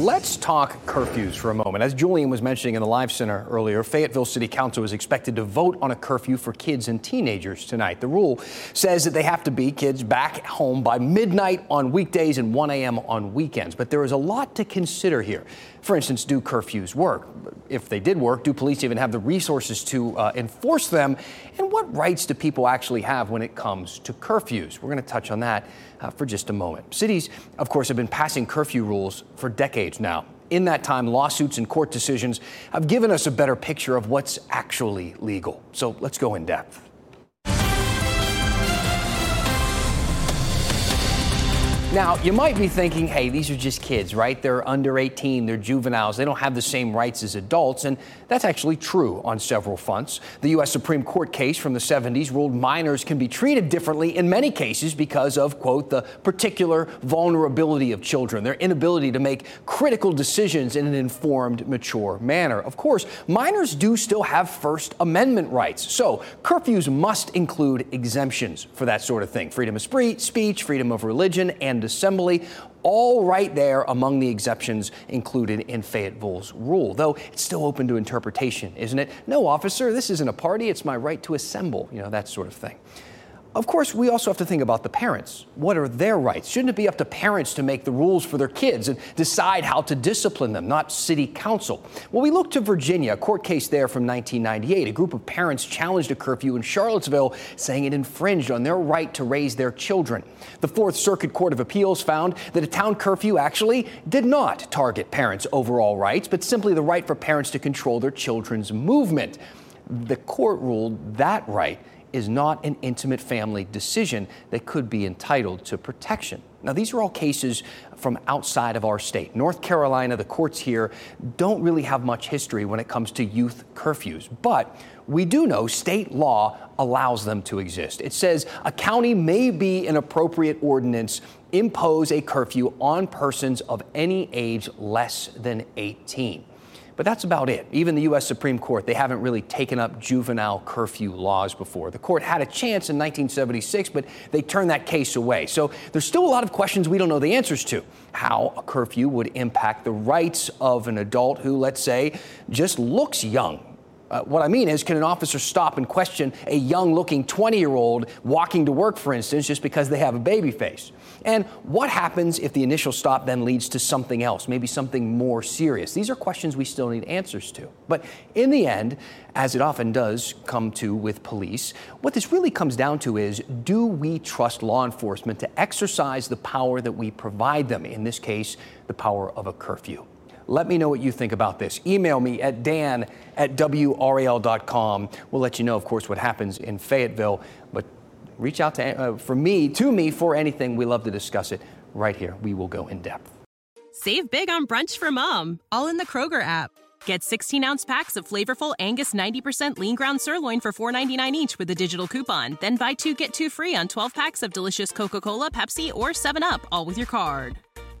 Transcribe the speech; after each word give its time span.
Let's 0.00 0.36
talk 0.36 0.84
curfews 0.86 1.36
for 1.36 1.52
a 1.52 1.54
moment. 1.54 1.84
As 1.84 1.94
Julian 1.94 2.28
was 2.28 2.42
mentioning 2.42 2.74
in 2.74 2.82
the 2.82 2.88
Live 2.88 3.12
Center 3.12 3.46
earlier, 3.48 3.84
Fayetteville 3.84 4.24
City 4.24 4.48
Council 4.48 4.82
is 4.82 4.92
expected 4.92 5.36
to 5.36 5.44
vote 5.44 5.78
on 5.80 5.92
a 5.92 5.94
curfew 5.94 6.36
for 6.36 6.52
kids 6.52 6.88
and 6.88 7.00
teenagers 7.00 7.64
tonight. 7.64 8.00
The 8.00 8.08
rule 8.08 8.40
says 8.72 9.04
that 9.04 9.12
they 9.12 9.22
have 9.22 9.44
to 9.44 9.52
be 9.52 9.70
kids 9.70 10.02
back 10.02 10.44
home 10.44 10.82
by 10.82 10.98
midnight 10.98 11.64
on 11.70 11.92
weekdays 11.92 12.38
and 12.38 12.52
1 12.52 12.70
a.m. 12.70 12.98
on 12.98 13.34
weekends. 13.34 13.76
But 13.76 13.90
there 13.90 14.02
is 14.02 14.10
a 14.10 14.16
lot 14.16 14.56
to 14.56 14.64
consider 14.64 15.22
here. 15.22 15.44
For 15.80 15.94
instance, 15.94 16.24
do 16.24 16.40
curfews 16.40 16.96
work? 16.96 17.28
If 17.68 17.88
they 17.88 18.00
did 18.00 18.16
work, 18.18 18.42
do 18.42 18.52
police 18.52 18.82
even 18.82 18.98
have 18.98 19.12
the 19.12 19.20
resources 19.20 19.84
to 19.84 20.18
uh, 20.18 20.32
enforce 20.34 20.88
them? 20.88 21.16
And 21.56 21.70
what 21.70 21.94
rights 21.94 22.26
do 22.26 22.34
people 22.34 22.66
actually 22.66 23.02
have 23.02 23.30
when 23.30 23.42
it 23.42 23.54
comes 23.54 24.00
to 24.00 24.12
curfews? 24.12 24.80
We're 24.80 24.90
going 24.90 25.02
to 25.02 25.08
touch 25.08 25.30
on 25.30 25.38
that 25.40 25.68
uh, 26.00 26.10
for 26.10 26.26
just 26.26 26.50
a 26.50 26.52
moment. 26.52 26.92
Cities, 26.92 27.30
of 27.58 27.68
course, 27.68 27.88
have 27.88 27.96
been 27.96 28.08
passing 28.08 28.44
curfew 28.44 28.82
rules 28.82 29.22
for 29.36 29.48
decades 29.48 29.83
now. 30.00 30.24
In 30.50 30.66
that 30.66 30.84
time, 30.84 31.06
lawsuits 31.06 31.58
and 31.58 31.68
court 31.68 31.90
decisions 31.90 32.40
have 32.72 32.86
given 32.86 33.10
us 33.10 33.26
a 33.26 33.30
better 33.30 33.56
picture 33.56 33.96
of 33.96 34.08
what's 34.08 34.38
actually 34.50 35.14
legal. 35.18 35.62
So 35.72 35.96
let's 36.00 36.18
go 36.18 36.34
in 36.34 36.44
depth. 36.44 36.80
Now, 41.94 42.16
you 42.24 42.32
might 42.32 42.58
be 42.58 42.66
thinking, 42.66 43.06
hey, 43.06 43.28
these 43.28 43.52
are 43.52 43.56
just 43.56 43.80
kids, 43.80 44.16
right? 44.16 44.42
They're 44.42 44.68
under 44.68 44.98
18, 44.98 45.46
they're 45.46 45.56
juveniles, 45.56 46.16
they 46.16 46.24
don't 46.24 46.40
have 46.40 46.56
the 46.56 46.60
same 46.60 46.92
rights 46.92 47.22
as 47.22 47.36
adults, 47.36 47.84
and 47.84 47.96
that's 48.26 48.44
actually 48.44 48.74
true 48.74 49.22
on 49.22 49.38
several 49.38 49.76
fronts. 49.76 50.18
The 50.40 50.48
U.S. 50.50 50.72
Supreme 50.72 51.04
Court 51.04 51.32
case 51.32 51.56
from 51.56 51.72
the 51.72 51.78
70s 51.78 52.32
ruled 52.32 52.52
minors 52.52 53.04
can 53.04 53.16
be 53.16 53.28
treated 53.28 53.68
differently 53.68 54.16
in 54.16 54.28
many 54.28 54.50
cases 54.50 54.92
because 54.92 55.38
of, 55.38 55.60
quote, 55.60 55.88
the 55.88 56.02
particular 56.02 56.86
vulnerability 57.02 57.92
of 57.92 58.02
children, 58.02 58.42
their 58.42 58.54
inability 58.54 59.12
to 59.12 59.20
make 59.20 59.46
critical 59.64 60.12
decisions 60.12 60.74
in 60.74 60.88
an 60.88 60.94
informed, 60.94 61.68
mature 61.68 62.18
manner. 62.18 62.60
Of 62.60 62.76
course, 62.76 63.06
minors 63.28 63.72
do 63.72 63.96
still 63.96 64.24
have 64.24 64.50
First 64.50 64.96
Amendment 64.98 65.52
rights, 65.52 65.92
so 65.92 66.24
curfews 66.42 66.92
must 66.92 67.30
include 67.36 67.86
exemptions 67.92 68.66
for 68.72 68.84
that 68.84 69.00
sort 69.00 69.22
of 69.22 69.30
thing 69.30 69.48
freedom 69.48 69.76
of 69.76 69.82
speech, 69.82 70.64
freedom 70.64 70.90
of 70.90 71.04
religion, 71.04 71.50
and 71.60 71.83
assembly, 71.84 72.42
all 72.82 73.24
right 73.24 73.54
there 73.54 73.82
among 73.82 74.20
the 74.20 74.28
exceptions 74.28 74.92
included 75.08 75.60
in 75.60 75.82
Fayetteville's 75.82 76.52
rule, 76.52 76.94
though 76.94 77.14
it's 77.32 77.42
still 77.42 77.64
open 77.64 77.88
to 77.88 77.96
interpretation, 77.96 78.74
isn't 78.76 78.98
it? 78.98 79.10
No, 79.26 79.46
officer, 79.46 79.92
this 79.92 80.10
isn't 80.10 80.28
a 80.28 80.32
party, 80.32 80.68
it's 80.68 80.84
my 80.84 80.96
right 80.96 81.22
to 81.22 81.34
assemble, 81.34 81.88
you 81.92 82.00
know, 82.00 82.10
that 82.10 82.28
sort 82.28 82.46
of 82.46 82.54
thing. 82.54 82.76
Of 83.54 83.68
course, 83.68 83.94
we 83.94 84.08
also 84.08 84.30
have 84.30 84.38
to 84.38 84.44
think 84.44 84.62
about 84.62 84.82
the 84.82 84.88
parents. 84.88 85.46
What 85.54 85.78
are 85.78 85.86
their 85.86 86.18
rights? 86.18 86.48
Shouldn't 86.48 86.70
it 86.70 86.76
be 86.76 86.88
up 86.88 86.98
to 86.98 87.04
parents 87.04 87.54
to 87.54 87.62
make 87.62 87.84
the 87.84 87.92
rules 87.92 88.24
for 88.24 88.36
their 88.36 88.48
kids 88.48 88.88
and 88.88 88.98
decide 89.14 89.64
how 89.64 89.80
to 89.82 89.94
discipline 89.94 90.52
them, 90.52 90.66
not 90.66 90.90
city 90.90 91.28
council? 91.28 91.86
Well, 92.10 92.22
we 92.22 92.32
look 92.32 92.50
to 92.52 92.60
Virginia, 92.60 93.12
a 93.12 93.16
court 93.16 93.44
case 93.44 93.68
there 93.68 93.86
from 93.86 94.08
1998. 94.08 94.88
A 94.88 94.92
group 94.92 95.14
of 95.14 95.24
parents 95.24 95.64
challenged 95.64 96.10
a 96.10 96.16
curfew 96.16 96.56
in 96.56 96.62
Charlottesville, 96.62 97.36
saying 97.54 97.84
it 97.84 97.94
infringed 97.94 98.50
on 98.50 98.64
their 98.64 98.76
right 98.76 99.14
to 99.14 99.22
raise 99.22 99.54
their 99.54 99.70
children. 99.70 100.24
The 100.60 100.68
Fourth 100.68 100.96
Circuit 100.96 101.32
Court 101.32 101.52
of 101.52 101.60
Appeals 101.60 102.02
found 102.02 102.34
that 102.54 102.64
a 102.64 102.66
town 102.66 102.96
curfew 102.96 103.38
actually 103.38 103.86
did 104.08 104.24
not 104.24 104.66
target 104.72 105.12
parents' 105.12 105.46
overall 105.52 105.96
rights, 105.96 106.26
but 106.26 106.42
simply 106.42 106.74
the 106.74 106.82
right 106.82 107.06
for 107.06 107.14
parents 107.14 107.52
to 107.52 107.60
control 107.60 108.00
their 108.00 108.10
children's 108.10 108.72
movement. 108.72 109.38
The 109.88 110.16
court 110.16 110.58
ruled 110.60 111.18
that 111.18 111.48
right 111.48 111.78
is 112.14 112.28
not 112.28 112.64
an 112.64 112.76
intimate 112.80 113.20
family 113.20 113.66
decision 113.72 114.28
that 114.50 114.64
could 114.64 114.88
be 114.88 115.04
entitled 115.04 115.64
to 115.64 115.76
protection. 115.76 116.40
Now, 116.62 116.72
these 116.72 116.94
are 116.94 117.02
all 117.02 117.10
cases 117.10 117.64
from 117.96 118.18
outside 118.28 118.76
of 118.76 118.84
our 118.84 118.98
state. 119.00 119.34
North 119.34 119.60
Carolina, 119.60 120.16
the 120.16 120.24
courts 120.24 120.60
here 120.60 120.92
don't 121.36 121.60
really 121.60 121.82
have 121.82 122.04
much 122.04 122.28
history 122.28 122.64
when 122.64 122.78
it 122.78 122.86
comes 122.86 123.10
to 123.12 123.24
youth 123.24 123.64
curfews, 123.74 124.28
but 124.42 124.74
we 125.08 125.24
do 125.24 125.46
know 125.46 125.66
state 125.66 126.12
law 126.12 126.56
allows 126.78 127.24
them 127.24 127.42
to 127.42 127.58
exist. 127.58 128.00
It 128.00 128.12
says 128.12 128.46
a 128.64 128.72
county 128.72 129.12
may 129.12 129.50
be 129.50 129.86
an 129.88 129.96
appropriate 129.96 130.58
ordinance 130.62 131.20
impose 131.52 132.12
a 132.12 132.20
curfew 132.20 132.72
on 132.80 133.08
persons 133.08 133.60
of 133.62 133.82
any 133.94 134.28
age 134.32 134.68
less 134.78 135.30
than 135.36 135.66
18. 135.76 136.44
But 136.96 137.04
that's 137.04 137.24
about 137.24 137.50
it. 137.50 137.66
Even 137.72 137.94
the 137.94 138.02
U.S. 138.02 138.26
Supreme 138.26 138.58
Court, 138.58 138.86
they 138.86 138.94
haven't 138.94 139.20
really 139.20 139.42
taken 139.42 139.78
up 139.78 139.98
juvenile 139.98 140.62
curfew 140.64 141.12
laws 141.12 141.54
before. 141.54 141.90
The 141.90 141.98
court 141.98 142.22
had 142.22 142.40
a 142.40 142.46
chance 142.46 142.88
in 142.88 142.96
1976, 142.98 143.88
but 143.88 144.04
they 144.30 144.42
turned 144.42 144.70
that 144.70 144.86
case 144.86 145.16
away. 145.16 145.46
So 145.46 145.72
there's 145.92 146.04
still 146.04 146.24
a 146.24 146.28
lot 146.28 146.44
of 146.44 146.52
questions 146.52 146.88
we 146.88 146.98
don't 146.98 147.08
know 147.08 147.18
the 147.18 147.34
answers 147.34 147.64
to. 147.66 147.82
How 148.12 148.54
a 148.56 148.62
curfew 148.62 149.08
would 149.08 149.32
impact 149.34 149.84
the 149.84 149.90
rights 149.90 150.50
of 150.60 150.86
an 150.86 150.98
adult 150.98 151.40
who, 151.40 151.56
let's 151.56 151.80
say, 151.80 152.18
just 152.48 152.78
looks 152.78 153.24
young 153.24 153.73
uh, 154.14 154.22
what 154.22 154.42
I 154.42 154.48
mean 154.48 154.68
is, 154.68 154.84
can 154.84 154.96
an 154.96 155.02
officer 155.02 155.40
stop 155.40 155.76
and 155.76 155.88
question 155.88 156.32
a 156.46 156.54
young 156.54 156.94
looking 156.94 157.24
20 157.24 157.58
year 157.58 157.74
old 157.74 158.08
walking 158.22 158.64
to 158.66 158.70
work, 158.70 158.96
for 158.96 159.12
instance, 159.12 159.44
just 159.44 159.60
because 159.60 159.88
they 159.88 159.98
have 159.98 160.14
a 160.14 160.20
baby 160.20 160.52
face? 160.52 160.92
And 161.24 161.44
what 161.64 161.90
happens 161.90 162.38
if 162.38 162.52
the 162.52 162.62
initial 162.62 162.92
stop 162.92 163.26
then 163.26 163.44
leads 163.44 163.68
to 163.70 163.80
something 163.80 164.22
else, 164.22 164.46
maybe 164.46 164.68
something 164.68 165.18
more 165.18 165.42
serious? 165.42 165.94
These 165.94 166.10
are 166.10 166.14
questions 166.14 166.56
we 166.56 166.64
still 166.64 166.90
need 166.90 167.02
answers 167.04 167.50
to. 167.52 167.68
But 167.88 168.04
in 168.36 168.50
the 168.50 168.68
end, 168.68 168.98
as 169.34 169.56
it 169.56 169.60
often 169.60 169.90
does 169.90 170.34
come 170.46 170.70
to 170.72 170.94
with 170.94 171.24
police, 171.24 171.72
what 172.00 172.14
this 172.14 172.30
really 172.30 172.52
comes 172.52 172.76
down 172.76 173.00
to 173.00 173.16
is 173.16 173.42
do 173.64 173.84
we 173.84 174.20
trust 174.20 174.62
law 174.62 174.84
enforcement 174.84 175.40
to 175.40 175.60
exercise 175.60 176.28
the 176.28 176.36
power 176.36 176.80
that 176.80 176.92
we 176.92 177.10
provide 177.10 177.68
them? 177.68 177.84
In 177.84 178.04
this 178.04 178.20
case, 178.20 178.56
the 178.86 178.94
power 178.94 179.32
of 179.32 179.48
a 179.48 179.52
curfew. 179.52 180.06
Let 180.46 180.68
me 180.68 180.78
know 180.78 180.88
what 180.88 181.00
you 181.00 181.10
think 181.10 181.32
about 181.32 181.58
this. 181.58 181.80
Email 181.86 182.20
me 182.20 182.42
at 182.42 182.62
dan 182.62 183.06
at 183.36 183.56
WRAL.com. 183.56 185.08
We'll 185.30 185.42
let 185.42 185.58
you 185.58 185.64
know, 185.64 185.76
of 185.76 185.84
course, 185.84 186.08
what 186.08 186.18
happens 186.18 186.58
in 186.58 186.78
Fayetteville, 186.78 187.40
but 187.72 187.84
reach 188.38 188.60
out 188.60 188.74
to, 188.76 188.98
uh, 188.98 189.16
for 189.16 189.34
me, 189.34 189.68
to 189.70 189.90
me, 189.90 190.10
for 190.10 190.34
anything. 190.34 190.76
We 190.76 190.84
love 190.84 191.04
to 191.04 191.10
discuss 191.10 191.52
it 191.52 191.62
right 191.94 192.16
here. 192.16 192.36
We 192.42 192.54
will 192.54 192.68
go 192.68 192.86
in 192.88 193.00
depth. 193.00 193.30
Save 193.92 194.30
big 194.30 194.50
on 194.50 194.66
brunch 194.66 194.98
for 194.98 195.10
mom, 195.10 195.60
all 195.70 195.86
in 195.86 195.96
the 195.96 196.06
Kroger 196.06 196.42
app. 196.42 196.70
Get 197.06 197.22
16 197.22 197.62
ounce 197.62 197.84
packs 197.84 198.16
of 198.16 198.26
flavorful 198.26 198.74
Angus 198.78 199.14
90% 199.14 199.78
lean 199.78 199.94
ground 199.94 200.20
sirloin 200.20 200.60
for 200.60 200.72
$4.99 200.72 201.32
each 201.32 201.58
with 201.58 201.70
a 201.70 201.74
digital 201.74 202.08
coupon. 202.08 202.58
Then 202.60 202.76
buy 202.76 202.94
two 202.94 203.14
get 203.14 203.32
two 203.32 203.50
free 203.50 203.76
on 203.76 203.88
12 203.88 204.14
packs 204.14 204.42
of 204.42 204.52
delicious 204.52 204.90
Coca 204.90 205.20
Cola, 205.20 205.50
Pepsi, 205.50 205.92
or 205.94 206.10
7UP, 206.10 206.64
all 206.72 206.84
with 206.84 206.98
your 206.98 207.06
card. 207.06 207.56